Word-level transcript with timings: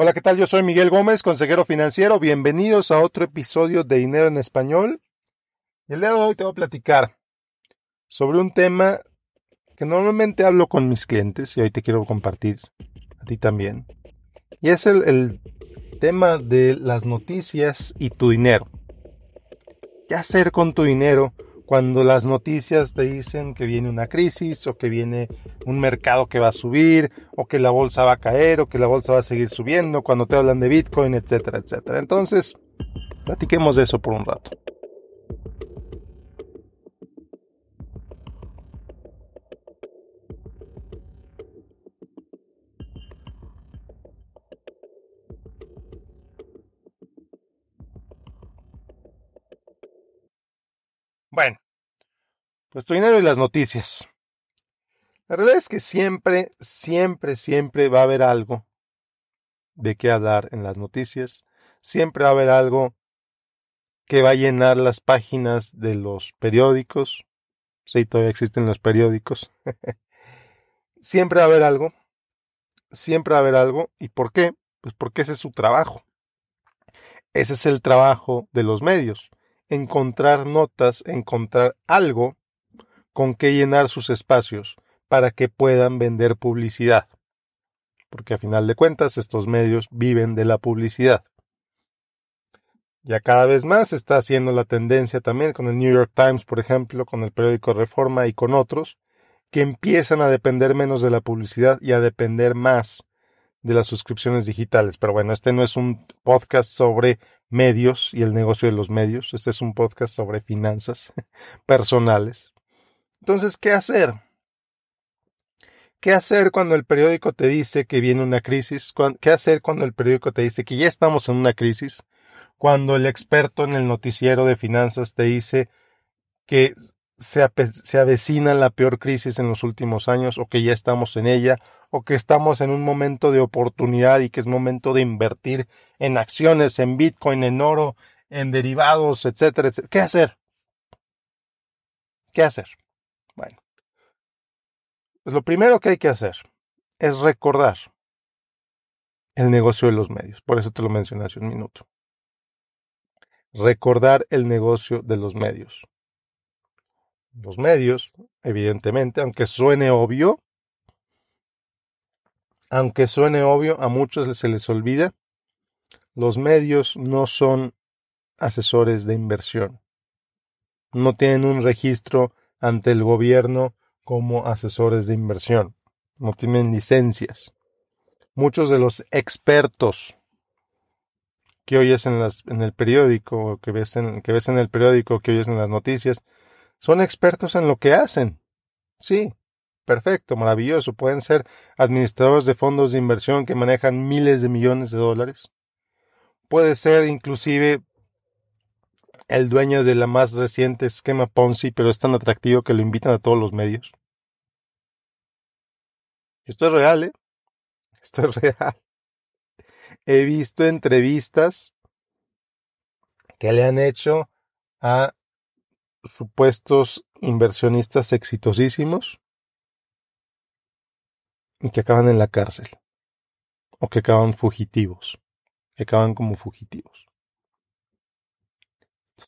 Hola, 0.00 0.12
¿qué 0.12 0.20
tal? 0.20 0.36
Yo 0.36 0.46
soy 0.46 0.62
Miguel 0.62 0.90
Gómez, 0.90 1.24
consejero 1.24 1.64
financiero. 1.64 2.20
Bienvenidos 2.20 2.92
a 2.92 3.00
otro 3.00 3.24
episodio 3.24 3.82
de 3.82 3.96
Dinero 3.96 4.28
en 4.28 4.36
Español. 4.36 5.00
El 5.88 5.98
día 5.98 6.10
de 6.10 6.14
hoy 6.14 6.36
te 6.36 6.44
voy 6.44 6.52
a 6.52 6.54
platicar 6.54 7.18
sobre 8.06 8.38
un 8.38 8.54
tema 8.54 9.00
que 9.74 9.86
normalmente 9.86 10.44
hablo 10.44 10.68
con 10.68 10.88
mis 10.88 11.04
clientes 11.04 11.56
y 11.56 11.62
hoy 11.62 11.72
te 11.72 11.82
quiero 11.82 12.04
compartir 12.04 12.60
a 13.20 13.24
ti 13.24 13.38
también. 13.38 13.86
Y 14.60 14.70
es 14.70 14.86
el, 14.86 15.02
el 15.02 15.40
tema 15.98 16.38
de 16.38 16.76
las 16.76 17.04
noticias 17.04 17.92
y 17.98 18.10
tu 18.10 18.30
dinero. 18.30 18.68
¿Qué 20.08 20.14
hacer 20.14 20.52
con 20.52 20.74
tu 20.74 20.84
dinero 20.84 21.34
cuando 21.68 22.02
las 22.02 22.24
noticias 22.24 22.94
te 22.94 23.02
dicen 23.02 23.52
que 23.52 23.66
viene 23.66 23.90
una 23.90 24.06
crisis 24.06 24.66
o 24.66 24.78
que 24.78 24.88
viene 24.88 25.28
un 25.66 25.78
mercado 25.78 26.26
que 26.26 26.38
va 26.38 26.48
a 26.48 26.52
subir 26.52 27.12
o 27.36 27.44
que 27.44 27.58
la 27.58 27.68
bolsa 27.68 28.04
va 28.04 28.12
a 28.12 28.16
caer 28.16 28.62
o 28.62 28.70
que 28.70 28.78
la 28.78 28.86
bolsa 28.86 29.12
va 29.12 29.18
a 29.18 29.22
seguir 29.22 29.50
subiendo, 29.50 30.00
cuando 30.00 30.24
te 30.24 30.36
hablan 30.36 30.60
de 30.60 30.68
Bitcoin, 30.68 31.12
etcétera, 31.12 31.58
etcétera. 31.58 31.98
Entonces, 31.98 32.54
platiquemos 33.26 33.76
de 33.76 33.82
eso 33.82 33.98
por 33.98 34.14
un 34.14 34.24
rato. 34.24 34.52
Bueno, 51.38 51.56
pues 52.70 52.84
dinero 52.84 53.16
y 53.16 53.22
las 53.22 53.38
noticias. 53.38 54.08
La 55.28 55.36
realidad 55.36 55.58
es 55.58 55.68
que 55.68 55.78
siempre, 55.78 56.50
siempre, 56.58 57.36
siempre 57.36 57.88
va 57.88 58.00
a 58.00 58.02
haber 58.02 58.24
algo 58.24 58.66
de 59.76 59.94
qué 59.94 60.10
hablar 60.10 60.48
en 60.50 60.64
las 60.64 60.76
noticias. 60.76 61.44
Siempre 61.80 62.24
va 62.24 62.30
a 62.30 62.32
haber 62.32 62.48
algo 62.48 62.96
que 64.04 64.22
va 64.22 64.30
a 64.30 64.34
llenar 64.34 64.78
las 64.78 64.98
páginas 64.98 65.78
de 65.78 65.94
los 65.94 66.32
periódicos. 66.40 67.24
Sí, 67.84 68.04
todavía 68.04 68.30
existen 68.30 68.66
los 68.66 68.80
periódicos. 68.80 69.52
siempre 71.00 71.38
va 71.38 71.44
a 71.44 71.48
haber 71.50 71.62
algo. 71.62 71.94
Siempre 72.90 73.34
va 73.34 73.38
a 73.38 73.42
haber 73.42 73.54
algo. 73.54 73.92
¿Y 74.00 74.08
por 74.08 74.32
qué? 74.32 74.54
Pues 74.80 74.92
porque 74.98 75.22
ese 75.22 75.34
es 75.34 75.38
su 75.38 75.52
trabajo. 75.52 76.02
Ese 77.32 77.52
es 77.52 77.64
el 77.64 77.80
trabajo 77.80 78.48
de 78.50 78.64
los 78.64 78.82
medios 78.82 79.30
encontrar 79.68 80.46
notas, 80.46 81.02
encontrar 81.06 81.76
algo 81.86 82.36
con 83.12 83.34
que 83.34 83.54
llenar 83.54 83.88
sus 83.88 84.10
espacios 84.10 84.76
para 85.08 85.30
que 85.30 85.48
puedan 85.48 85.98
vender 85.98 86.36
publicidad. 86.36 87.06
Porque 88.10 88.34
a 88.34 88.38
final 88.38 88.66
de 88.66 88.74
cuentas 88.74 89.18
estos 89.18 89.46
medios 89.46 89.88
viven 89.90 90.34
de 90.34 90.44
la 90.44 90.58
publicidad. 90.58 91.24
Ya 93.02 93.20
cada 93.20 93.46
vez 93.46 93.64
más 93.64 93.92
está 93.92 94.18
haciendo 94.18 94.52
la 94.52 94.64
tendencia 94.64 95.20
también 95.20 95.52
con 95.52 95.66
el 95.66 95.78
New 95.78 95.92
York 95.92 96.12
Times, 96.14 96.44
por 96.44 96.58
ejemplo, 96.58 97.06
con 97.06 97.22
el 97.24 97.32
periódico 97.32 97.72
Reforma 97.72 98.26
y 98.26 98.34
con 98.34 98.52
otros, 98.52 98.98
que 99.50 99.62
empiezan 99.62 100.20
a 100.20 100.28
depender 100.28 100.74
menos 100.74 101.00
de 101.00 101.10
la 101.10 101.22
publicidad 101.22 101.78
y 101.80 101.92
a 101.92 102.00
depender 102.00 102.54
más 102.54 103.07
de 103.62 103.74
las 103.74 103.86
suscripciones 103.86 104.46
digitales. 104.46 104.98
Pero 104.98 105.12
bueno, 105.12 105.32
este 105.32 105.52
no 105.52 105.62
es 105.62 105.76
un 105.76 106.06
podcast 106.22 106.70
sobre 106.70 107.18
medios 107.48 108.10
y 108.12 108.22
el 108.22 108.34
negocio 108.34 108.68
de 108.68 108.76
los 108.76 108.90
medios. 108.90 109.34
Este 109.34 109.50
es 109.50 109.60
un 109.60 109.74
podcast 109.74 110.14
sobre 110.14 110.40
finanzas 110.40 111.12
personales. 111.66 112.54
Entonces, 113.20 113.56
¿qué 113.56 113.72
hacer? 113.72 114.14
¿Qué 116.00 116.12
hacer 116.12 116.52
cuando 116.52 116.76
el 116.76 116.84
periódico 116.84 117.32
te 117.32 117.48
dice 117.48 117.86
que 117.86 118.00
viene 118.00 118.22
una 118.22 118.40
crisis? 118.40 118.94
¿Qué 119.20 119.30
hacer 119.30 119.62
cuando 119.62 119.84
el 119.84 119.92
periódico 119.92 120.32
te 120.32 120.42
dice 120.42 120.64
que 120.64 120.76
ya 120.76 120.86
estamos 120.86 121.28
en 121.28 121.36
una 121.36 121.54
crisis? 121.54 122.04
Cuando 122.56 122.94
el 122.96 123.06
experto 123.06 123.64
en 123.64 123.74
el 123.74 123.88
noticiero 123.88 124.44
de 124.44 124.56
finanzas 124.56 125.14
te 125.14 125.24
dice 125.24 125.68
que 126.46 126.74
se, 127.18 127.44
se 127.56 127.98
avecina 127.98 128.54
la 128.54 128.70
peor 128.70 129.00
crisis 129.00 129.40
en 129.40 129.48
los 129.48 129.64
últimos 129.64 130.08
años 130.08 130.38
o 130.38 130.46
que 130.46 130.62
ya 130.62 130.72
estamos 130.72 131.16
en 131.16 131.26
ella 131.26 131.58
o 131.90 132.02
que 132.02 132.14
estamos 132.14 132.60
en 132.60 132.70
un 132.70 132.82
momento 132.82 133.30
de 133.32 133.40
oportunidad 133.40 134.20
y 134.20 134.30
que 134.30 134.40
es 134.40 134.46
momento 134.46 134.92
de 134.92 135.00
invertir 135.00 135.68
en 135.98 136.18
acciones, 136.18 136.78
en 136.78 136.96
Bitcoin, 136.96 137.44
en 137.44 137.60
oro, 137.60 137.96
en 138.28 138.50
derivados, 138.50 139.24
etcétera, 139.24 139.68
etcétera. 139.68 139.88
¿Qué 139.90 140.00
hacer? 140.00 140.38
¿Qué 142.32 142.42
hacer? 142.42 142.68
Bueno, 143.34 143.58
pues 145.22 145.34
lo 145.34 145.42
primero 145.42 145.80
que 145.80 145.90
hay 145.90 145.98
que 145.98 146.08
hacer 146.08 146.36
es 146.98 147.18
recordar 147.18 147.78
el 149.34 149.50
negocio 149.50 149.88
de 149.88 149.94
los 149.94 150.10
medios. 150.10 150.42
Por 150.42 150.58
eso 150.58 150.70
te 150.70 150.82
lo 150.82 150.88
mencioné 150.88 151.24
hace 151.24 151.38
un 151.38 151.48
minuto. 151.48 151.86
Recordar 153.52 154.26
el 154.30 154.46
negocio 154.46 155.00
de 155.02 155.16
los 155.16 155.34
medios. 155.34 155.86
Los 157.32 157.56
medios, 157.56 158.12
evidentemente, 158.42 159.20
aunque 159.20 159.46
suene 159.46 159.90
obvio, 159.90 160.40
aunque 162.70 163.06
suene 163.06 163.42
obvio, 163.42 163.80
a 163.80 163.88
muchos 163.88 164.36
se 164.36 164.48
les 164.48 164.68
olvida, 164.68 165.14
los 166.14 166.38
medios 166.38 166.96
no 166.96 167.26
son 167.26 167.74
asesores 168.38 169.04
de 169.04 169.14
inversión. 169.14 169.80
No 170.92 171.12
tienen 171.12 171.44
un 171.44 171.62
registro 171.62 172.32
ante 172.60 172.90
el 172.90 173.02
gobierno 173.02 173.74
como 174.04 174.46
asesores 174.46 175.06
de 175.06 175.14
inversión. 175.14 175.76
No 176.18 176.32
tienen 176.32 176.72
licencias. 176.72 177.54
Muchos 178.34 178.70
de 178.70 178.78
los 178.78 179.04
expertos 179.10 180.16
que 181.64 181.76
oyes 181.76 182.06
en, 182.06 182.18
las, 182.18 182.42
en 182.46 182.62
el 182.62 182.72
periódico, 182.72 183.58
que 183.58 183.72
ves 183.72 183.94
en, 183.96 184.22
que 184.22 184.32
ves 184.32 184.48
en 184.48 184.58
el 184.58 184.70
periódico, 184.70 185.20
que 185.20 185.32
oyes 185.32 185.48
en 185.48 185.58
las 185.58 185.68
noticias, 185.68 186.22
son 186.78 187.02
expertos 187.02 187.54
en 187.56 187.68
lo 187.68 187.76
que 187.76 187.92
hacen. 187.92 188.40
Sí, 188.98 189.34
perfecto, 189.88 190.36
maravilloso. 190.36 190.92
Pueden 190.92 191.22
ser 191.22 191.46
administradores 191.78 192.44
de 192.44 192.54
fondos 192.54 192.92
de 192.92 192.98
inversión 192.98 193.46
que 193.46 193.54
manejan 193.54 194.06
miles 194.06 194.42
de 194.42 194.50
millones 194.50 194.90
de 194.90 194.98
dólares. 194.98 195.48
Puede 196.46 196.76
ser 196.76 197.06
inclusive 197.06 197.80
el 199.28 199.48
dueño 199.48 199.84
de 199.84 199.94
la 199.94 200.06
más 200.06 200.34
reciente 200.34 200.84
esquema 200.84 201.26
Ponzi, 201.26 201.70
pero 201.70 201.88
es 201.88 201.98
tan 201.98 202.14
atractivo 202.14 202.60
que 202.60 202.74
lo 202.74 202.82
invitan 202.82 203.12
a 203.12 203.18
todos 203.18 203.38
los 203.38 203.54
medios. 203.54 203.92
Esto 206.44 206.66
es 206.66 206.72
real, 206.72 207.04
¿eh? 207.04 207.12
Esto 208.02 208.26
es 208.26 208.34
real. 208.34 208.76
He 210.04 210.26
visto 210.26 210.66
entrevistas 210.66 211.72
que 213.38 213.54
le 213.54 213.64
han 213.64 213.78
hecho 213.78 214.28
a 214.82 215.14
supuestos 216.04 217.06
inversionistas 217.22 218.12
exitosísimos 218.12 219.18
que 221.72 221.80
acaban 221.80 222.08
en 222.08 222.18
la 222.18 222.28
cárcel 222.28 222.68
o 223.78 223.88
que 223.88 224.00
acaban 224.00 224.32
fugitivos, 224.32 225.18
que 225.74 225.84
acaban 225.84 226.14
como 226.14 226.34
fugitivos. 226.36 227.06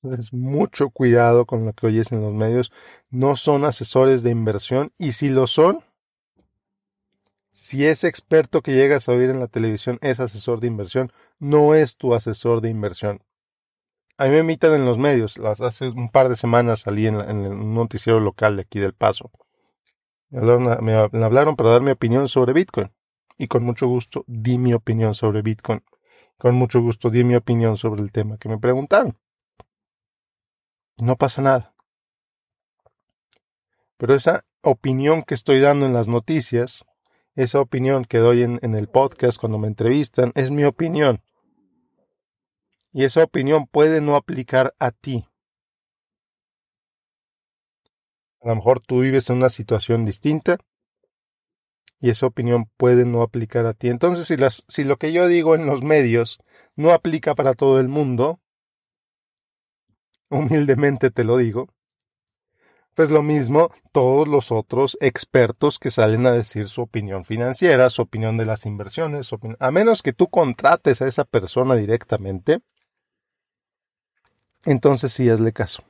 Entonces, 0.02 0.32
mucho 0.32 0.90
cuidado 0.90 1.46
con 1.46 1.66
lo 1.66 1.72
que 1.72 1.86
oyes 1.86 2.12
en 2.12 2.22
los 2.22 2.32
medios. 2.32 2.72
No 3.10 3.36
son 3.36 3.64
asesores 3.64 4.22
de 4.22 4.30
inversión 4.30 4.92
y 4.98 5.12
si 5.12 5.28
lo 5.28 5.46
son, 5.46 5.84
si 7.50 7.86
ese 7.86 8.06
experto 8.06 8.62
que 8.62 8.74
llegas 8.74 9.08
a 9.08 9.12
oír 9.12 9.30
en 9.30 9.40
la 9.40 9.48
televisión 9.48 9.98
es 10.00 10.20
asesor 10.20 10.60
de 10.60 10.68
inversión, 10.68 11.12
no 11.40 11.74
es 11.74 11.96
tu 11.96 12.14
asesor 12.14 12.60
de 12.60 12.70
inversión. 12.70 13.24
A 14.16 14.24
mí 14.24 14.30
me 14.30 14.38
imitan 14.38 14.74
en 14.74 14.84
los 14.84 14.98
medios. 14.98 15.38
Hace 15.38 15.88
un 15.88 16.10
par 16.10 16.28
de 16.28 16.36
semanas 16.36 16.80
salí 16.80 17.06
en, 17.06 17.20
en 17.20 17.38
un 17.38 17.74
noticiero 17.74 18.20
local 18.20 18.56
de 18.56 18.62
aquí 18.62 18.78
del 18.78 18.94
Paso 18.94 19.32
me 20.30 21.24
hablaron, 21.24 21.56
para 21.56 21.70
dar 21.70 21.82
mi 21.82 21.90
opinión 21.90 22.28
sobre 22.28 22.52
Bitcoin. 22.52 22.92
Y 23.36 23.48
con 23.48 23.64
mucho 23.64 23.86
gusto 23.88 24.24
di 24.26 24.58
mi 24.58 24.74
opinión 24.74 25.14
sobre 25.14 25.42
Bitcoin. 25.42 25.82
Con 26.38 26.54
mucho 26.54 26.80
gusto 26.80 27.10
di 27.10 27.24
mi 27.24 27.34
opinión 27.34 27.76
sobre 27.76 28.02
el 28.02 28.12
tema 28.12 28.38
que 28.38 28.48
me 28.48 28.58
preguntaron. 28.58 29.18
No 30.98 31.16
pasa 31.16 31.42
nada. 31.42 31.74
Pero 33.96 34.14
esa 34.14 34.44
opinión 34.62 35.22
que 35.22 35.34
estoy 35.34 35.60
dando 35.60 35.86
en 35.86 35.92
las 35.92 36.08
noticias, 36.08 36.84
esa 37.34 37.60
opinión 37.60 38.04
que 38.04 38.18
doy 38.18 38.42
en, 38.42 38.74
el 38.74 38.88
podcast 38.88 39.38
cuando 39.38 39.58
me 39.58 39.68
entrevistan, 39.68 40.32
es 40.34 40.50
mi 40.50 40.64
opinión. 40.64 41.22
Y 42.92 43.04
esa 43.04 43.24
opinión 43.24 43.66
puede 43.66 44.00
no 44.00 44.16
aplicar 44.16 44.74
a 44.78 44.90
ti. 44.90 45.29
A 48.42 48.48
lo 48.48 48.56
mejor 48.56 48.80
tú 48.80 49.00
vives 49.00 49.30
en 49.30 49.36
una 49.36 49.48
situación 49.48 50.04
distinta 50.04 50.58
y 52.00 52.10
esa 52.10 52.26
opinión 52.26 52.70
puede 52.76 53.04
no 53.04 53.22
aplicar 53.22 53.66
a 53.66 53.74
ti. 53.74 53.88
Entonces, 53.88 54.26
si, 54.26 54.36
las, 54.36 54.64
si 54.68 54.84
lo 54.84 54.96
que 54.96 55.12
yo 55.12 55.26
digo 55.28 55.54
en 55.54 55.66
los 55.66 55.82
medios 55.82 56.38
no 56.76 56.92
aplica 56.92 57.34
para 57.34 57.54
todo 57.54 57.80
el 57.80 57.88
mundo, 57.88 58.40
humildemente 60.30 61.10
te 61.10 61.24
lo 61.24 61.36
digo, 61.36 61.68
Pues 62.94 63.10
lo 63.10 63.22
mismo 63.22 63.70
todos 63.92 64.28
los 64.28 64.52
otros 64.52 64.96
expertos 65.00 65.78
que 65.80 65.90
salen 65.90 66.26
a 66.26 66.32
decir 66.32 66.68
su 66.68 66.82
opinión 66.82 67.24
financiera, 67.24 67.90
su 67.90 68.02
opinión 68.02 68.36
de 68.36 68.46
las 68.46 68.64
inversiones, 68.66 69.28
a 69.58 69.70
menos 69.70 70.02
que 70.02 70.12
tú 70.12 70.28
contrates 70.28 71.02
a 71.02 71.08
esa 71.08 71.24
persona 71.24 71.74
directamente, 71.74 72.60
entonces 74.64 75.12
sí 75.12 75.28
hazle 75.28 75.52
caso. 75.52 75.82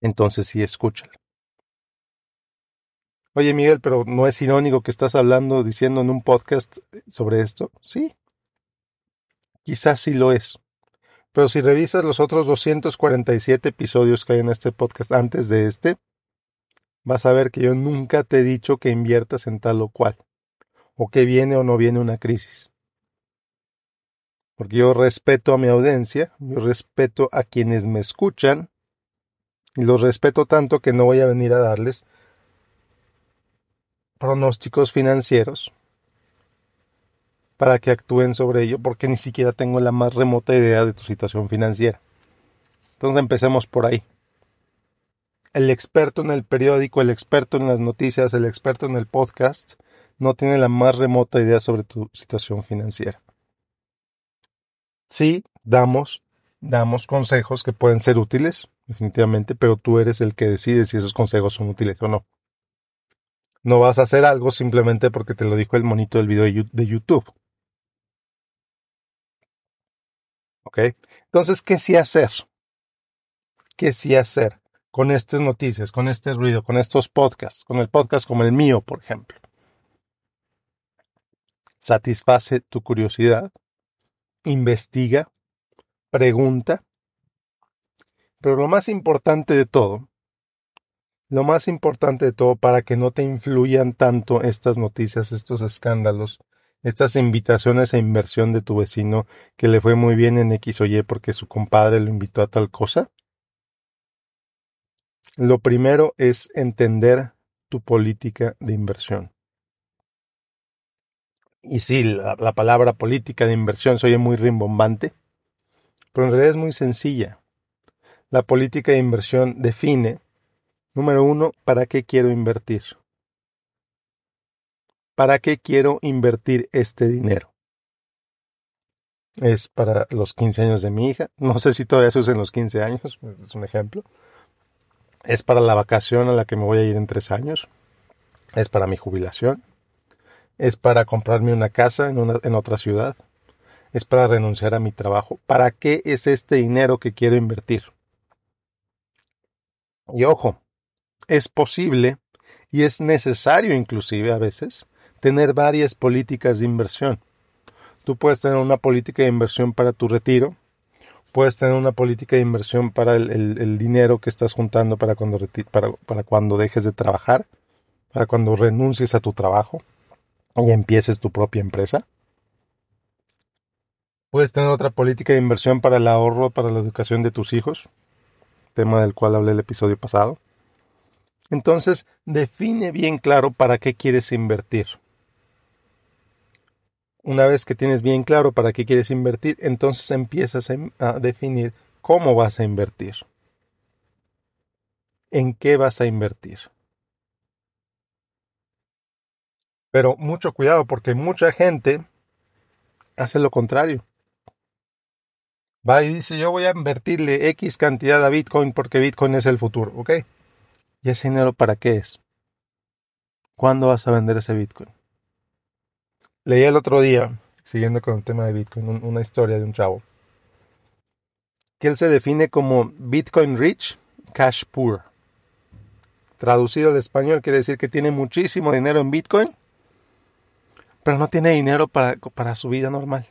Entonces 0.00 0.46
sí 0.46 0.62
escúchale. 0.62 1.12
Oye 3.34 3.54
Miguel, 3.54 3.80
pero 3.80 4.04
¿no 4.06 4.26
es 4.26 4.42
irónico 4.42 4.82
que 4.82 4.90
estás 4.90 5.14
hablando, 5.14 5.62
diciendo 5.62 6.00
en 6.00 6.10
un 6.10 6.22
podcast 6.22 6.78
sobre 7.08 7.40
esto? 7.40 7.70
Sí. 7.80 8.16
Quizás 9.62 10.00
sí 10.00 10.14
lo 10.14 10.32
es. 10.32 10.58
Pero 11.32 11.48
si 11.48 11.60
revisas 11.60 12.04
los 12.04 12.18
otros 12.18 12.46
247 12.46 13.68
episodios 13.68 14.24
que 14.24 14.32
hay 14.32 14.40
en 14.40 14.48
este 14.48 14.72
podcast 14.72 15.12
antes 15.12 15.48
de 15.48 15.66
este, 15.66 15.96
vas 17.04 17.24
a 17.24 17.32
ver 17.32 17.52
que 17.52 17.60
yo 17.60 17.74
nunca 17.74 18.24
te 18.24 18.40
he 18.40 18.42
dicho 18.42 18.78
que 18.78 18.90
inviertas 18.90 19.46
en 19.46 19.60
tal 19.60 19.80
o 19.80 19.88
cual, 19.88 20.16
o 20.96 21.08
que 21.08 21.24
viene 21.24 21.54
o 21.54 21.62
no 21.62 21.76
viene 21.76 22.00
una 22.00 22.18
crisis. 22.18 22.72
Porque 24.56 24.76
yo 24.78 24.92
respeto 24.92 25.54
a 25.54 25.58
mi 25.58 25.68
audiencia, 25.68 26.34
yo 26.40 26.58
respeto 26.58 27.28
a 27.30 27.44
quienes 27.44 27.86
me 27.86 28.00
escuchan, 28.00 28.69
y 29.76 29.84
los 29.84 30.00
respeto 30.00 30.46
tanto 30.46 30.80
que 30.80 30.92
no 30.92 31.04
voy 31.04 31.20
a 31.20 31.26
venir 31.26 31.52
a 31.52 31.58
darles 31.58 32.04
pronósticos 34.18 34.92
financieros 34.92 35.72
para 37.56 37.78
que 37.78 37.90
actúen 37.90 38.34
sobre 38.34 38.62
ello 38.62 38.78
porque 38.78 39.08
ni 39.08 39.16
siquiera 39.16 39.52
tengo 39.52 39.80
la 39.80 39.92
más 39.92 40.14
remota 40.14 40.54
idea 40.54 40.84
de 40.84 40.92
tu 40.92 41.02
situación 41.04 41.48
financiera. 41.48 42.00
Entonces 42.94 43.18
empecemos 43.18 43.66
por 43.66 43.86
ahí. 43.86 44.02
El 45.52 45.68
experto 45.70 46.22
en 46.22 46.30
el 46.30 46.44
periódico, 46.44 47.00
el 47.00 47.10
experto 47.10 47.56
en 47.56 47.66
las 47.66 47.80
noticias, 47.80 48.32
el 48.34 48.44
experto 48.44 48.86
en 48.86 48.96
el 48.96 49.06
podcast 49.06 49.74
no 50.18 50.34
tiene 50.34 50.58
la 50.58 50.68
más 50.68 50.96
remota 50.96 51.40
idea 51.40 51.60
sobre 51.60 51.82
tu 51.82 52.08
situación 52.12 52.62
financiera. 52.62 53.20
Sí, 55.08 55.42
damos, 55.64 56.22
damos 56.60 57.06
consejos 57.06 57.62
que 57.62 57.72
pueden 57.72 58.00
ser 58.00 58.18
útiles, 58.18 58.68
definitivamente, 58.86 59.54
pero 59.54 59.76
tú 59.76 59.98
eres 59.98 60.20
el 60.20 60.34
que 60.34 60.46
decide 60.46 60.84
si 60.84 60.96
esos 60.96 61.12
consejos 61.12 61.54
son 61.54 61.68
útiles 61.68 62.00
o 62.02 62.08
no. 62.08 62.26
No 63.62 63.78
vas 63.78 63.98
a 63.98 64.02
hacer 64.02 64.24
algo 64.24 64.50
simplemente 64.50 65.10
porque 65.10 65.34
te 65.34 65.44
lo 65.44 65.56
dijo 65.56 65.76
el 65.76 65.84
monito 65.84 66.18
del 66.18 66.28
video 66.28 66.44
de 66.44 66.86
YouTube. 66.86 67.30
¿Ok? 70.64 70.78
Entonces, 71.24 71.62
¿qué 71.62 71.78
sí 71.78 71.96
hacer? 71.96 72.30
¿Qué 73.76 73.92
sí 73.92 74.14
hacer 74.14 74.60
con 74.90 75.10
estas 75.10 75.40
noticias, 75.40 75.92
con 75.92 76.08
este 76.08 76.34
ruido, 76.34 76.62
con 76.62 76.76
estos 76.76 77.08
podcasts, 77.08 77.64
con 77.64 77.78
el 77.78 77.88
podcast 77.88 78.26
como 78.26 78.44
el 78.44 78.52
mío, 78.52 78.80
por 78.80 79.00
ejemplo? 79.02 79.38
Satisface 81.78 82.60
tu 82.60 82.82
curiosidad, 82.82 83.50
investiga, 84.44 85.30
pregunta, 86.10 86.84
pero 88.40 88.56
lo 88.56 88.68
más 88.68 88.88
importante 88.88 89.54
de 89.54 89.66
todo, 89.66 90.08
lo 91.28 91.44
más 91.44 91.68
importante 91.68 92.24
de 92.24 92.32
todo 92.32 92.56
para 92.56 92.82
que 92.82 92.96
no 92.96 93.12
te 93.12 93.22
influyan 93.22 93.92
tanto 93.92 94.42
estas 94.42 94.78
noticias, 94.78 95.30
estos 95.30 95.62
escándalos, 95.62 96.38
estas 96.82 97.14
invitaciones 97.16 97.94
a 97.94 97.98
inversión 97.98 98.52
de 98.52 98.62
tu 98.62 98.76
vecino 98.76 99.26
que 99.56 99.68
le 99.68 99.80
fue 99.80 99.94
muy 99.94 100.16
bien 100.16 100.38
en 100.38 100.50
X 100.52 100.80
o 100.80 100.86
Y 100.86 101.02
porque 101.02 101.32
su 101.32 101.46
compadre 101.46 102.00
lo 102.00 102.08
invitó 102.08 102.42
a 102.42 102.48
tal 102.48 102.70
cosa? 102.70 103.10
Lo 105.36 105.58
primero 105.58 106.14
es 106.18 106.50
entender 106.54 107.32
tu 107.68 107.80
política 107.80 108.56
de 108.58 108.72
inversión. 108.72 109.32
Y 111.62 111.80
sí, 111.80 112.02
la, 112.02 112.36
la 112.38 112.52
palabra 112.52 112.94
política 112.94 113.46
de 113.46 113.52
inversión 113.52 113.98
se 113.98 114.06
oye 114.06 114.18
muy 114.18 114.36
rimbombante, 114.36 115.12
pero 116.12 116.26
en 116.26 116.32
realidad 116.32 116.50
es 116.50 116.56
muy 116.56 116.72
sencilla. 116.72 117.38
La 118.30 118.42
política 118.42 118.92
de 118.92 118.98
inversión 118.98 119.60
define, 119.60 120.20
número 120.94 121.22
uno, 121.24 121.52
para 121.64 121.86
qué 121.86 122.04
quiero 122.04 122.30
invertir. 122.30 122.82
¿Para 125.14 125.38
qué 125.38 125.58
quiero 125.58 125.98
invertir 126.02 126.68
este 126.72 127.08
dinero? 127.08 127.52
Es 129.36 129.68
para 129.68 130.06
los 130.10 130.34
15 130.34 130.62
años 130.62 130.82
de 130.82 130.90
mi 130.90 131.10
hija. 131.10 131.28
No 131.36 131.58
sé 131.58 131.74
si 131.74 131.84
todavía 131.84 132.10
se 132.10 132.20
usa 132.20 132.32
en 132.32 132.38
los 132.38 132.50
15 132.50 132.82
años, 132.82 133.00
es 133.04 133.54
un 133.54 133.64
ejemplo. 133.64 134.04
Es 135.24 135.42
para 135.42 135.60
la 135.60 135.74
vacación 135.74 136.28
a 136.28 136.32
la 136.32 136.44
que 136.44 136.56
me 136.56 136.64
voy 136.64 136.78
a 136.78 136.84
ir 136.84 136.96
en 136.96 137.06
tres 137.06 137.30
años. 137.30 137.68
Es 138.54 138.68
para 138.68 138.86
mi 138.86 138.96
jubilación. 138.96 139.62
Es 140.58 140.76
para 140.76 141.04
comprarme 141.04 141.52
una 141.52 141.68
casa 141.68 142.08
en, 142.08 142.18
una, 142.18 142.40
en 142.42 142.54
otra 142.54 142.78
ciudad. 142.78 143.16
Es 143.92 144.04
para 144.04 144.28
renunciar 144.28 144.74
a 144.74 144.80
mi 144.80 144.92
trabajo. 144.92 145.40
¿Para 145.46 145.70
qué 145.70 146.02
es 146.04 146.26
este 146.26 146.56
dinero 146.56 146.98
que 146.98 147.12
quiero 147.12 147.36
invertir? 147.36 147.84
Y 150.12 150.24
ojo, 150.24 150.60
es 151.28 151.48
posible 151.48 152.18
y 152.70 152.82
es 152.82 153.00
necesario 153.00 153.74
inclusive 153.74 154.32
a 154.32 154.38
veces 154.38 154.86
tener 155.20 155.54
varias 155.54 155.94
políticas 155.94 156.58
de 156.58 156.64
inversión. 156.64 157.20
Tú 158.04 158.16
puedes 158.16 158.40
tener 158.40 158.56
una 158.56 158.78
política 158.78 159.22
de 159.22 159.28
inversión 159.28 159.72
para 159.72 159.92
tu 159.92 160.08
retiro, 160.08 160.56
puedes 161.32 161.56
tener 161.56 161.74
una 161.74 161.92
política 161.92 162.36
de 162.36 162.42
inversión 162.42 162.90
para 162.90 163.16
el, 163.16 163.78
dinero 163.78 164.18
que 164.18 164.30
estás 164.30 164.52
juntando 164.52 164.96
para 164.96 165.14
cuando, 165.14 165.38
para, 165.70 166.22
cuando 166.24 166.56
dejes 166.56 166.84
de 166.84 166.92
trabajar, 166.92 167.46
para 168.12 168.26
cuando 168.26 168.56
renuncies 168.56 169.14
a 169.14 169.20
tu 169.20 169.32
trabajo 169.32 169.82
y 170.56 170.70
empieces 170.70 171.20
tu 171.20 171.30
propia 171.30 171.60
empresa. 171.60 171.98
Puedes 174.30 174.52
tener 174.52 174.70
otra 174.70 174.90
política 174.90 175.32
de 175.32 175.40
inversión 175.40 175.80
para 175.80 175.96
el 175.96 176.06
ahorro, 176.06 176.50
para 176.50 176.70
la 176.70 176.78
educación 176.78 177.24
de 177.24 177.32
tus 177.32 177.52
hijos, 177.52 177.88
tema 178.74 179.00
del 179.00 179.12
cual 179.12 179.34
hablé 179.34 179.52
el 179.52 179.60
episodio 179.60 179.96
pasado. 179.96 180.38
Entonces, 181.50 182.06
define 182.26 182.92
bien 182.92 183.18
claro 183.18 183.50
para 183.50 183.78
qué 183.78 183.94
quieres 183.94 184.30
invertir. 184.30 184.86
Una 187.24 187.46
vez 187.46 187.64
que 187.64 187.74
tienes 187.74 188.02
bien 188.02 188.22
claro 188.22 188.52
para 188.52 188.72
qué 188.72 188.86
quieres 188.86 189.10
invertir, 189.10 189.56
entonces 189.58 190.10
empiezas 190.12 190.70
a, 190.98 191.18
definir 191.18 191.74
cómo 192.00 192.36
vas 192.36 192.60
a 192.60 192.64
invertir. 192.64 193.16
¿En 195.32 195.54
qué 195.54 195.76
vas 195.76 196.00
a 196.00 196.06
invertir? 196.06 196.58
Pero 199.90 200.16
mucho 200.16 200.52
cuidado 200.52 200.84
porque 200.84 201.14
mucha 201.14 201.50
gente 201.50 202.04
hace 203.16 203.40
lo 203.40 203.50
contrario. 203.50 204.04
Va 205.88 206.02
y 206.02 206.12
dice, 206.12 206.38
yo 206.38 206.50
voy 206.50 206.64
a 206.64 206.72
invertirle 206.72 207.48
X 207.50 207.78
cantidad 207.78 208.24
a 208.24 208.28
Bitcoin 208.28 208.72
porque 208.72 208.98
Bitcoin 208.98 209.34
es 209.34 209.46
el 209.46 209.58
futuro, 209.58 209.92
¿ok? 209.96 210.10
¿Y 211.02 211.10
ese 211.10 211.28
dinero 211.28 211.54
para 211.54 211.76
qué 211.76 211.96
es? 211.96 212.20
¿Cuándo 213.56 213.86
vas 213.86 214.06
a 214.06 214.10
vender 214.10 214.36
ese 214.36 214.52
Bitcoin? 214.54 214.90
Leí 216.44 216.64
el 216.64 216.76
otro 216.76 217.00
día, 217.00 217.38
siguiendo 217.64 218.00
con 218.02 218.18
el 218.18 218.24
tema 218.24 218.44
de 218.44 218.52
Bitcoin, 218.52 219.04
una 219.04 219.20
historia 219.20 219.58
de 219.58 219.64
un 219.64 219.72
chavo, 219.72 220.02
que 221.78 221.88
él 221.88 221.96
se 221.96 222.08
define 222.08 222.50
como 222.50 222.92
Bitcoin 222.98 223.56
Rich, 223.56 223.98
Cash 224.34 224.64
Poor. 224.70 225.02
Traducido 226.36 226.90
al 226.90 226.96
español 226.96 227.40
quiere 227.40 227.58
decir 227.58 227.78
que 227.78 227.88
tiene 227.88 228.10
muchísimo 228.10 228.72
dinero 228.72 229.00
en 229.00 229.10
Bitcoin, 229.10 229.54
pero 231.02 231.16
no 231.16 231.28
tiene 231.28 231.50
dinero 231.50 231.88
para, 231.88 232.16
para 232.16 232.54
su 232.54 232.68
vida 232.68 232.90
normal. 232.90 233.26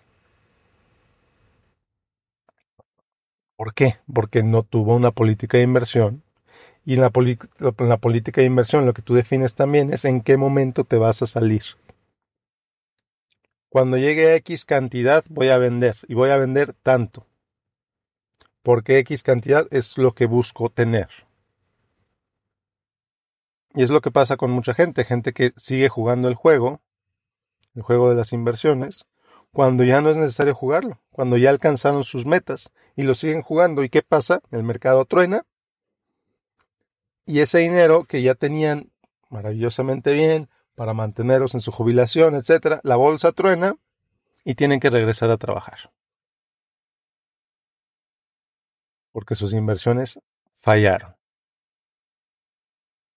¿Por 3.59 3.73
qué? 3.73 3.97
Porque 4.13 4.41
no 4.41 4.63
tuvo 4.63 4.95
una 4.95 5.11
política 5.11 5.57
de 5.57 5.65
inversión. 5.65 6.23
Y 6.85 6.93
en 6.93 7.01
la, 7.01 7.09
política 7.09 8.39
de 8.39 8.47
inversión 8.47 8.85
lo 8.85 8.93
que 8.93 9.01
tú 9.01 9.15
defines 9.15 9.53
también 9.53 9.91
es 9.91 10.05
en 10.05 10.21
qué 10.21 10.37
momento 10.37 10.85
te 10.85 10.95
vas 10.95 11.21
a 11.21 11.27
salir. 11.27 11.63
Cuando 13.67 13.97
llegue 13.97 14.29
a 14.29 14.35
X 14.35 14.63
cantidad 14.63 15.25
voy 15.27 15.49
a 15.49 15.57
vender 15.57 15.97
y 16.07 16.13
voy 16.13 16.29
a 16.29 16.37
vender 16.37 16.71
tanto. 16.71 17.27
Porque 18.63 18.97
X 18.99 19.23
cantidad 19.23 19.67
es 19.71 19.97
lo 19.97 20.13
que 20.15 20.25
busco 20.25 20.69
tener. 20.69 21.09
Y 23.73 23.83
es 23.83 23.89
lo 23.89 23.99
que 23.99 24.09
pasa 24.09 24.37
con 24.37 24.51
mucha 24.51 24.73
gente, 24.73 25.03
gente 25.03 25.33
que 25.33 25.51
sigue 25.57 25.89
jugando 25.89 26.29
el 26.29 26.35
juego, 26.35 26.79
el 27.75 27.81
juego 27.81 28.09
de 28.09 28.15
las 28.15 28.31
inversiones, 28.31 29.03
cuando 29.53 29.83
ya 29.83 30.01
no 30.01 30.09
es 30.09 30.17
necesario 30.17 30.53
jugarlo, 30.53 31.01
cuando 31.11 31.37
ya 31.37 31.49
alcanzaron 31.49 32.03
sus 32.03 32.25
metas 32.25 32.71
y 32.95 33.03
lo 33.03 33.15
siguen 33.15 33.41
jugando. 33.41 33.83
¿Y 33.83 33.89
qué 33.89 34.01
pasa? 34.01 34.41
El 34.51 34.63
mercado 34.63 35.05
truena 35.05 35.45
y 37.25 37.41
ese 37.41 37.59
dinero 37.59 38.05
que 38.05 38.21
ya 38.21 38.35
tenían 38.35 38.91
maravillosamente 39.29 40.13
bien, 40.13 40.49
para 40.79 40.93
mantenerlos 40.93 41.53
en 41.53 41.59
su 41.59 41.71
jubilación, 41.71 42.35
etcétera, 42.35 42.79
la 42.83 42.95
bolsa 42.95 43.33
truena 43.33 43.75
y 44.45 44.55
tienen 44.55 44.79
que 44.79 44.89
regresar 44.89 45.29
a 45.29 45.37
trabajar. 45.37 45.91
Porque 49.11 49.35
sus 49.35 49.53
inversiones 49.53 50.19
fallaron. 50.59 51.15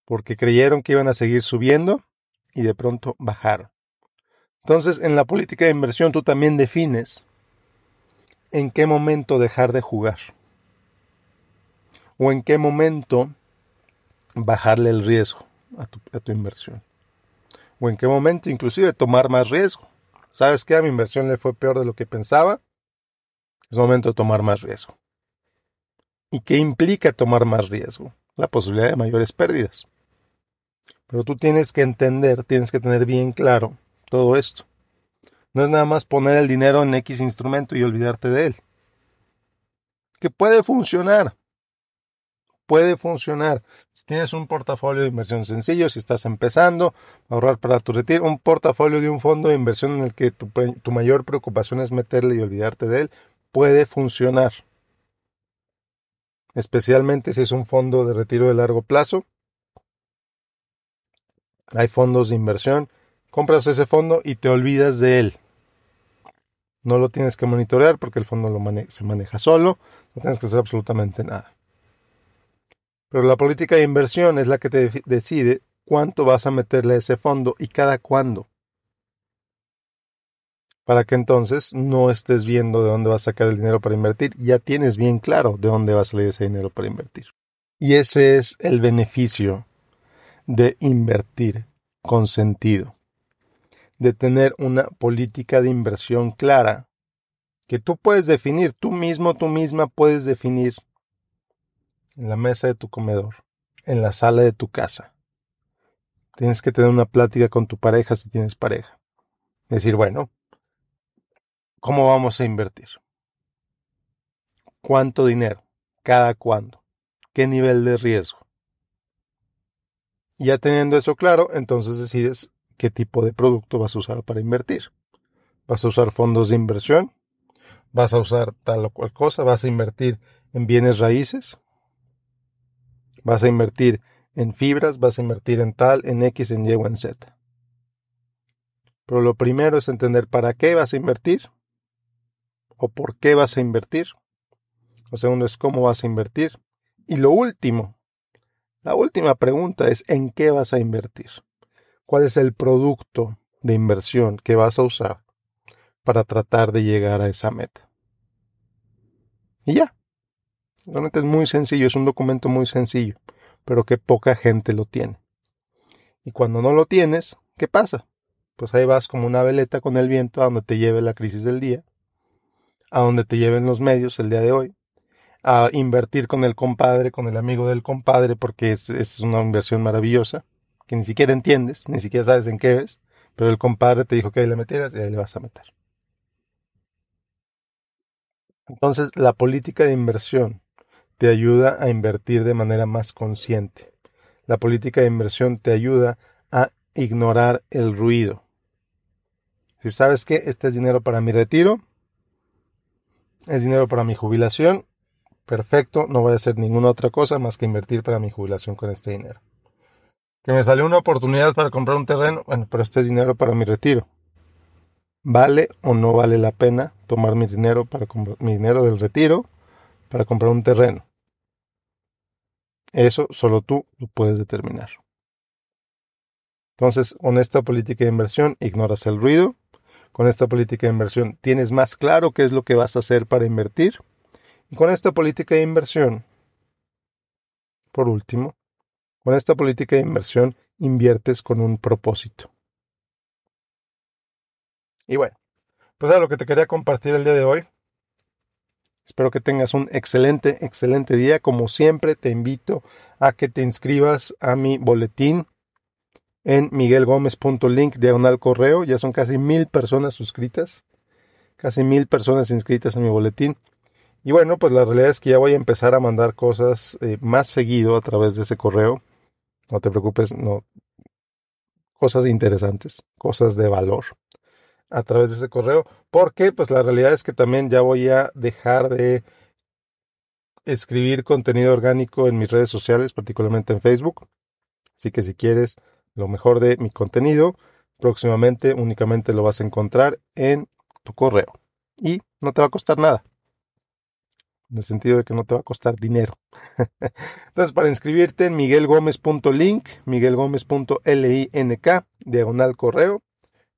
Porque 0.04 0.36
creyeron 0.36 0.82
que 0.82 0.92
iban 0.92 1.08
a 1.08 1.14
seguir 1.14 1.42
subiendo 1.42 2.04
y 2.52 2.62
de 2.62 2.74
pronto 2.74 3.14
bajaron. 3.18 3.71
Entonces, 4.64 5.00
en 5.00 5.16
la 5.16 5.24
política 5.24 5.64
de 5.64 5.72
inversión 5.72 6.12
tú 6.12 6.22
también 6.22 6.56
defines 6.56 7.24
en 8.52 8.70
qué 8.70 8.86
momento 8.86 9.38
dejar 9.38 9.72
de 9.72 9.80
jugar. 9.80 10.18
O 12.18 12.30
en 12.30 12.42
qué 12.42 12.58
momento 12.58 13.30
bajarle 14.34 14.90
el 14.90 15.04
riesgo 15.04 15.46
a 15.76 15.86
tu, 15.86 16.32
inversión. 16.32 16.80
O 17.80 17.88
en 17.88 17.96
qué 17.96 18.06
momento 18.06 18.50
inclusive 18.50 18.92
tomar 18.92 19.28
más 19.28 19.50
riesgo. 19.50 19.88
¿Sabes 20.32 20.64
qué? 20.64 20.76
A 20.76 20.82
mi 20.82 20.88
inversión 20.88 21.28
le 21.28 21.38
fue 21.38 21.54
peor 21.54 21.78
de 21.78 21.84
lo 21.84 21.94
que 21.94 22.06
pensaba. 22.06 22.60
Es 23.68 23.76
momento 23.76 24.10
de 24.10 24.14
tomar 24.14 24.42
más 24.42 24.60
riesgo. 24.60 24.96
¿Y 26.30 26.40
qué 26.40 26.56
implica 26.56 27.12
tomar 27.12 27.46
más 27.46 27.68
riesgo? 27.68 28.14
La 28.36 28.46
posibilidad 28.46 28.90
de 28.90 28.96
mayores 28.96 29.32
pérdidas. 29.32 29.86
Pero 31.08 31.24
tú 31.24 31.36
tienes 31.36 31.72
que 31.72 31.82
entender, 31.82 32.44
tienes 32.44 32.70
que 32.70 32.80
tener 32.80 33.04
bien 33.06 33.32
claro 33.32 33.76
todo 34.12 34.36
esto. 34.36 34.64
No 35.54 35.64
es 35.64 35.70
nada 35.70 35.86
más 35.86 36.04
poner 36.04 36.36
el 36.36 36.46
dinero 36.46 36.82
en 36.82 36.92
X 36.92 37.20
instrumento 37.20 37.78
y 37.78 37.82
olvidarte 37.82 38.28
de 38.28 38.44
él. 38.44 38.56
Que 40.20 40.28
puede 40.28 40.62
funcionar. 40.62 41.34
Puede 42.66 42.98
funcionar. 42.98 43.62
Si 43.90 44.04
tienes 44.04 44.34
un 44.34 44.46
portafolio 44.46 45.00
de 45.00 45.08
inversión 45.08 45.46
sencillo, 45.46 45.88
si 45.88 45.98
estás 45.98 46.26
empezando 46.26 46.92
a 47.30 47.34
ahorrar 47.34 47.56
para 47.56 47.80
tu 47.80 47.94
retiro, 47.94 48.24
un 48.24 48.38
portafolio 48.38 49.00
de 49.00 49.08
un 49.08 49.18
fondo 49.18 49.48
de 49.48 49.54
inversión 49.54 49.92
en 49.92 50.04
el 50.04 50.12
que 50.12 50.30
tu, 50.30 50.50
tu 50.50 50.92
mayor 50.92 51.24
preocupación 51.24 51.80
es 51.80 51.90
meterle 51.90 52.34
y 52.34 52.40
olvidarte 52.40 52.86
de 52.88 53.00
él, 53.00 53.10
puede 53.50 53.86
funcionar. 53.86 54.52
Especialmente 56.52 57.32
si 57.32 57.40
es 57.40 57.50
un 57.50 57.64
fondo 57.64 58.04
de 58.04 58.12
retiro 58.12 58.46
de 58.46 58.52
largo 58.52 58.82
plazo. 58.82 59.24
Hay 61.74 61.88
fondos 61.88 62.28
de 62.28 62.36
inversión. 62.36 62.90
Compras 63.32 63.66
ese 63.66 63.84
fondo 63.84 64.20
y 64.22 64.36
te 64.36 64.48
olvidas 64.48 65.00
de 65.00 65.18
él. 65.18 65.34
No 66.84 66.98
lo 66.98 67.08
tienes 67.08 67.36
que 67.36 67.46
monitorear 67.46 67.98
porque 67.98 68.20
el 68.20 68.24
fondo 68.24 68.48
se 68.88 69.02
maneja 69.02 69.40
solo. 69.40 69.78
No 70.14 70.22
tienes 70.22 70.38
que 70.38 70.46
hacer 70.46 70.60
absolutamente 70.60 71.24
nada. 71.24 71.52
Pero 73.08 73.24
la 73.24 73.36
política 73.36 73.74
de 73.74 73.82
inversión 73.82 74.38
es 74.38 74.46
la 74.46 74.58
que 74.58 74.70
te 74.70 75.02
decide 75.06 75.62
cuánto 75.84 76.24
vas 76.24 76.46
a 76.46 76.52
meterle 76.52 76.94
a 76.94 76.98
ese 76.98 77.16
fondo 77.16 77.56
y 77.58 77.66
cada 77.66 77.98
cuándo 77.98 78.46
para 80.84 81.04
que 81.04 81.14
entonces 81.14 81.72
no 81.72 82.10
estés 82.10 82.44
viendo 82.44 82.82
de 82.82 82.90
dónde 82.90 83.10
vas 83.10 83.22
a 83.22 83.30
sacar 83.30 83.48
el 83.48 83.56
dinero 83.56 83.80
para 83.80 83.94
invertir, 83.94 84.32
ya 84.36 84.58
tienes 84.58 84.96
bien 84.96 85.18
claro 85.18 85.56
de 85.58 85.68
dónde 85.68 85.94
va 85.94 86.02
a 86.02 86.04
salir 86.04 86.28
ese 86.28 86.44
dinero 86.44 86.70
para 86.70 86.88
invertir. 86.88 87.26
Y 87.78 87.94
ese 87.94 88.36
es 88.36 88.56
el 88.58 88.80
beneficio 88.80 89.66
de 90.46 90.76
invertir 90.80 91.66
con 92.02 92.26
sentido, 92.26 92.96
de 94.02 94.12
tener 94.12 94.54
una 94.58 94.84
política 94.84 95.60
de 95.60 95.70
inversión 95.70 96.32
clara, 96.32 96.88
que 97.66 97.78
tú 97.78 97.96
puedes 97.96 98.26
definir, 98.26 98.72
tú 98.72 98.92
mismo, 98.92 99.34
tú 99.34 99.48
misma 99.48 99.86
puedes 99.86 100.24
definir 100.24 100.74
en 102.16 102.28
la 102.28 102.36
mesa 102.36 102.66
de 102.66 102.74
tu 102.74 102.88
comedor, 102.88 103.36
en 103.86 104.02
la 104.02 104.12
sala 104.12 104.42
de 104.42 104.52
tu 104.52 104.68
casa. 104.68 105.14
Tienes 106.36 106.62
que 106.62 106.72
tener 106.72 106.90
una 106.90 107.06
plática 107.06 107.48
con 107.48 107.66
tu 107.66 107.78
pareja 107.78 108.16
si 108.16 108.28
tienes 108.28 108.54
pareja. 108.54 108.98
Decir, 109.68 109.96
bueno, 109.96 110.30
¿Cómo 111.84 112.06
vamos 112.06 112.40
a 112.40 112.44
invertir? 112.44 112.86
¿Cuánto 114.80 115.26
dinero? 115.26 115.64
¿Cada 116.04 116.32
cuándo? 116.34 116.84
¿Qué 117.32 117.48
nivel 117.48 117.84
de 117.84 117.96
riesgo? 117.96 118.38
ya 120.38 120.58
teniendo 120.58 120.96
eso 120.96 121.16
claro, 121.16 121.48
entonces 121.54 121.98
decides 121.98 122.50
qué 122.82 122.90
tipo 122.90 123.24
de 123.24 123.32
producto 123.32 123.78
vas 123.78 123.94
a 123.94 124.00
usar 124.00 124.24
para 124.24 124.40
invertir. 124.40 124.90
¿Vas 125.68 125.84
a 125.84 125.88
usar 125.88 126.10
fondos 126.10 126.48
de 126.48 126.56
inversión? 126.56 127.12
¿Vas 127.92 128.12
a 128.12 128.18
usar 128.18 128.54
tal 128.64 128.84
o 128.84 128.90
cual 128.90 129.12
cosa? 129.12 129.44
¿Vas 129.44 129.62
a 129.62 129.68
invertir 129.68 130.18
en 130.52 130.66
bienes 130.66 130.98
raíces? 130.98 131.58
¿Vas 133.22 133.44
a 133.44 133.46
invertir 133.46 134.00
en 134.34 134.52
fibras? 134.52 134.98
¿Vas 134.98 135.16
a 135.16 135.22
invertir 135.22 135.60
en 135.60 135.74
tal, 135.74 136.00
en 136.04 136.24
X, 136.24 136.50
en 136.50 136.66
Y 136.66 136.74
o 136.74 136.84
en 136.88 136.96
Z? 136.96 137.38
Pero 139.06 139.20
lo 139.20 139.34
primero 139.34 139.78
es 139.78 139.88
entender 139.88 140.26
para 140.26 140.52
qué 140.52 140.74
vas 140.74 140.92
a 140.92 140.96
invertir 140.96 141.50
o 142.78 142.88
por 142.88 143.16
qué 143.16 143.36
vas 143.36 143.56
a 143.56 143.60
invertir. 143.60 144.08
Lo 145.12 145.18
segundo 145.18 145.46
es 145.46 145.56
cómo 145.56 145.82
vas 145.82 146.02
a 146.02 146.08
invertir. 146.08 146.58
Y 147.06 147.14
lo 147.18 147.30
último, 147.30 147.96
la 148.82 148.96
última 148.96 149.36
pregunta 149.36 149.86
es 149.86 150.02
en 150.08 150.30
qué 150.30 150.50
vas 150.50 150.72
a 150.72 150.80
invertir. 150.80 151.30
¿Cuál 152.12 152.24
es 152.24 152.36
el 152.36 152.52
producto 152.52 153.38
de 153.62 153.72
inversión 153.72 154.36
que 154.36 154.54
vas 154.54 154.78
a 154.78 154.82
usar 154.82 155.24
para 156.04 156.24
tratar 156.24 156.70
de 156.70 156.82
llegar 156.82 157.22
a 157.22 157.28
esa 157.30 157.50
meta? 157.50 157.88
Y 159.64 159.76
ya. 159.76 159.94
Realmente 160.84 161.20
es 161.20 161.24
muy 161.24 161.46
sencillo, 161.46 161.86
es 161.86 161.96
un 161.96 162.04
documento 162.04 162.50
muy 162.50 162.66
sencillo, 162.66 163.14
pero 163.64 163.84
que 163.84 163.96
poca 163.96 164.34
gente 164.34 164.74
lo 164.74 164.84
tiene. 164.84 165.22
Y 166.22 166.32
cuando 166.32 166.60
no 166.60 166.72
lo 166.74 166.84
tienes, 166.84 167.38
¿qué 167.56 167.66
pasa? 167.66 168.06
Pues 168.56 168.74
ahí 168.74 168.84
vas 168.84 169.08
como 169.08 169.26
una 169.26 169.42
veleta 169.42 169.80
con 169.80 169.96
el 169.96 170.08
viento 170.08 170.42
a 170.42 170.44
donde 170.44 170.60
te 170.60 170.76
lleve 170.76 171.00
la 171.00 171.14
crisis 171.14 171.44
del 171.44 171.60
día 171.60 171.82
a 172.90 173.00
donde 173.00 173.24
te 173.24 173.38
lleven 173.38 173.64
los 173.64 173.80
medios 173.80 174.18
el 174.18 174.28
día 174.28 174.42
de 174.42 174.52
hoy, 174.52 174.74
a 175.42 175.70
invertir 175.72 176.28
con 176.28 176.44
el 176.44 176.54
compadre, 176.54 177.10
con 177.10 177.26
el 177.26 177.38
amigo 177.38 177.66
del 177.68 177.82
compadre, 177.82 178.36
porque 178.36 178.72
es, 178.72 179.20
una 179.20 179.40
inversión 179.40 179.82
maravillosa, 179.82 180.44
que 180.92 180.96
ni 180.96 181.06
siquiera 181.06 181.32
entiendes, 181.32 181.88
ni 181.88 182.00
siquiera 182.00 182.26
sabes 182.26 182.46
en 182.46 182.58
qué 182.58 182.74
es, 182.74 183.00
pero 183.34 183.48
el 183.48 183.56
compadre 183.56 184.04
te 184.04 184.14
dijo 184.14 184.30
que 184.30 184.40
ahí 184.40 184.46
le 184.46 184.56
metieras 184.56 184.92
y 184.92 184.98
ahí 184.98 185.10
le 185.10 185.16
vas 185.16 185.34
a 185.34 185.40
meter. 185.40 185.72
Entonces, 188.68 189.10
la 189.16 189.32
política 189.32 189.84
de 189.84 189.92
inversión 189.92 190.60
te 191.16 191.30
ayuda 191.30 191.82
a 191.82 191.88
invertir 191.88 192.44
de 192.44 192.52
manera 192.52 192.84
más 192.84 193.14
consciente. 193.14 193.94
La 194.44 194.58
política 194.58 195.00
de 195.00 195.06
inversión 195.06 195.56
te 195.56 195.72
ayuda 195.72 196.18
a 196.50 196.68
ignorar 196.92 197.64
el 197.70 197.96
ruido. 197.96 198.44
Si 199.80 199.92
sabes 199.92 200.26
que 200.26 200.42
este 200.44 200.68
es 200.68 200.74
dinero 200.74 201.00
para 201.00 201.22
mi 201.22 201.32
retiro, 201.32 201.80
es 203.46 203.62
dinero 203.62 203.88
para 203.88 204.04
mi 204.04 204.14
jubilación. 204.14 204.84
Perfecto, 205.46 206.06
no 206.06 206.20
voy 206.20 206.34
a 206.34 206.36
hacer 206.36 206.58
ninguna 206.58 206.88
otra 206.88 207.08
cosa 207.08 207.38
más 207.38 207.56
que 207.56 207.64
invertir 207.64 208.02
para 208.02 208.18
mi 208.18 208.30
jubilación 208.30 208.76
con 208.76 208.90
este 208.90 209.12
dinero. 209.12 209.40
Que 210.44 210.52
me 210.52 210.64
salió 210.64 210.84
una 210.84 210.98
oportunidad 210.98 211.54
para 211.54 211.70
comprar 211.70 211.96
un 211.96 212.06
terreno, 212.06 212.42
bueno, 212.46 212.66
pero 212.68 212.82
este 212.82 213.00
es 213.00 213.06
dinero 213.06 213.34
para 213.34 213.54
mi 213.54 213.64
retiro. 213.64 214.08
¿Vale 215.22 215.68
o 215.82 215.94
no 215.94 216.12
vale 216.12 216.36
la 216.36 216.50
pena 216.50 216.94
tomar 217.06 217.36
mi 217.36 217.46
dinero 217.46 217.84
para 217.84 218.06
mi 218.40 218.54
dinero 218.54 218.82
del 218.82 218.98
retiro 218.98 219.44
para 220.08 220.24
comprar 220.24 220.50
un 220.50 220.64
terreno? 220.64 221.06
Eso 222.92 223.28
solo 223.30 223.62
tú 223.62 223.86
lo 223.98 224.08
puedes 224.08 224.36
determinar. 224.36 224.90
Entonces, 226.76 227.16
con 227.20 227.38
esta 227.38 227.62
política 227.62 228.04
de 228.04 228.10
inversión, 228.10 228.56
ignoras 228.58 229.06
el 229.06 229.18
ruido, 229.18 229.54
con 230.10 230.26
esta 230.26 230.48
política 230.48 230.86
de 230.86 230.92
inversión 230.92 231.38
tienes 231.40 231.70
más 231.70 231.96
claro 231.96 232.32
qué 232.32 232.42
es 232.42 232.52
lo 232.52 232.64
que 232.64 232.74
vas 232.74 232.96
a 232.96 232.98
hacer 232.98 233.26
para 233.26 233.46
invertir. 233.46 234.00
Y 234.70 234.76
con 234.76 234.90
esta 234.90 235.12
política 235.12 235.54
de 235.54 235.62
inversión, 235.62 236.24
por 237.92 238.08
último, 238.08 238.56
con 239.24 239.34
esta 239.34 239.54
política 239.54 239.96
de 239.96 240.02
inversión 240.02 240.56
inviertes 240.78 241.42
con 241.42 241.60
un 241.60 241.78
propósito. 241.78 242.50
Y 245.06 245.16
bueno, 245.16 245.36
pues 245.98 246.12
a 246.12 246.18
lo 246.18 246.28
que 246.28 246.36
te 246.36 246.46
quería 246.46 246.66
compartir 246.66 247.14
el 247.14 247.24
día 247.24 247.34
de 247.34 247.44
hoy. 247.44 247.64
Espero 249.06 249.30
que 249.30 249.40
tengas 249.40 249.74
un 249.74 249.88
excelente, 249.92 250.64
excelente 250.64 251.16
día. 251.16 251.40
Como 251.40 251.68
siempre, 251.68 252.14
te 252.14 252.30
invito 252.30 252.82
a 253.18 253.32
que 253.32 253.48
te 253.48 253.62
inscribas 253.62 254.34
a 254.40 254.56
mi 254.56 254.78
boletín 254.78 255.46
en 256.44 256.68
miguelgomez.link 256.72 257.96
diagonal 257.96 258.38
correo. 258.38 258.84
Ya 258.84 258.98
son 258.98 259.12
casi 259.12 259.38
mil 259.38 259.66
personas 259.66 260.14
suscritas, 260.14 260.84
casi 261.56 261.84
mil 261.84 262.06
personas 262.06 262.50
inscritas 262.50 262.96
en 262.96 263.02
mi 263.02 263.08
boletín. 263.08 263.56
Y 264.24 264.30
bueno, 264.30 264.56
pues 264.56 264.72
la 264.72 264.84
realidad 264.84 265.10
es 265.10 265.20
que 265.20 265.30
ya 265.30 265.38
voy 265.38 265.52
a 265.52 265.56
empezar 265.56 265.94
a 265.94 266.00
mandar 266.00 266.34
cosas 266.34 266.96
eh, 267.00 267.18
más 267.20 267.48
seguido 267.48 267.96
a 267.96 268.00
través 268.00 268.36
de 268.36 268.42
ese 268.42 268.56
correo. 268.56 269.02
No 269.72 269.80
te 269.80 269.90
preocupes, 269.90 270.34
no. 270.36 270.66
Cosas 271.94 272.26
interesantes, 272.26 273.02
cosas 273.16 273.56
de 273.56 273.68
valor 273.68 274.04
a 274.90 275.02
través 275.02 275.30
de 275.30 275.36
ese 275.36 275.48
correo. 275.48 275.86
Porque 276.10 276.52
pues 276.52 276.70
la 276.70 276.82
realidad 276.82 277.14
es 277.14 277.22
que 277.22 277.32
también 277.32 277.70
ya 277.70 277.80
voy 277.80 278.10
a 278.10 278.30
dejar 278.34 278.90
de 278.90 279.24
escribir 280.66 281.24
contenido 281.24 281.72
orgánico 281.72 282.28
en 282.28 282.36
mis 282.36 282.50
redes 282.50 282.68
sociales, 282.68 283.14
particularmente 283.14 283.72
en 283.72 283.80
Facebook. 283.80 284.28
Así 284.94 285.10
que 285.10 285.22
si 285.22 285.34
quieres 285.34 285.76
lo 286.14 286.28
mejor 286.28 286.60
de 286.60 286.76
mi 286.76 286.90
contenido. 286.90 287.56
Próximamente 287.98 288.74
únicamente 288.74 289.32
lo 289.32 289.42
vas 289.42 289.62
a 289.62 289.64
encontrar 289.64 290.20
en 290.34 290.68
tu 291.02 291.14
correo 291.14 291.50
y 291.96 292.20
no 292.42 292.52
te 292.52 292.60
va 292.60 292.66
a 292.66 292.70
costar 292.70 292.98
nada. 292.98 293.24
En 294.72 294.78
el 294.78 294.84
sentido 294.84 295.18
de 295.18 295.24
que 295.24 295.34
no 295.34 295.44
te 295.44 295.54
va 295.54 295.60
a 295.60 295.64
costar 295.64 295.94
dinero. 295.96 296.38
Entonces, 297.48 297.72
para 297.72 297.88
inscribirte 297.88 298.46
en 298.46 298.56
miguelgomez.link, 298.56 299.88
miguelgomez.link, 300.06 301.88
diagonal 302.24 302.76
correo, 302.76 303.22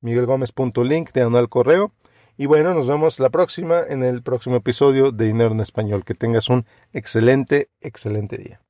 miguelgomez.link, 0.00 1.12
diagonal 1.12 1.48
correo. 1.48 1.92
Y 2.36 2.46
bueno, 2.46 2.74
nos 2.74 2.86
vemos 2.86 3.20
la 3.20 3.30
próxima 3.30 3.82
en 3.88 4.02
el 4.02 4.22
próximo 4.22 4.56
episodio 4.56 5.12
de 5.12 5.26
Dinero 5.26 5.52
en 5.52 5.60
Español. 5.60 6.04
Que 6.04 6.14
tengas 6.14 6.48
un 6.48 6.64
excelente, 6.92 7.70
excelente 7.80 8.36
día. 8.38 8.63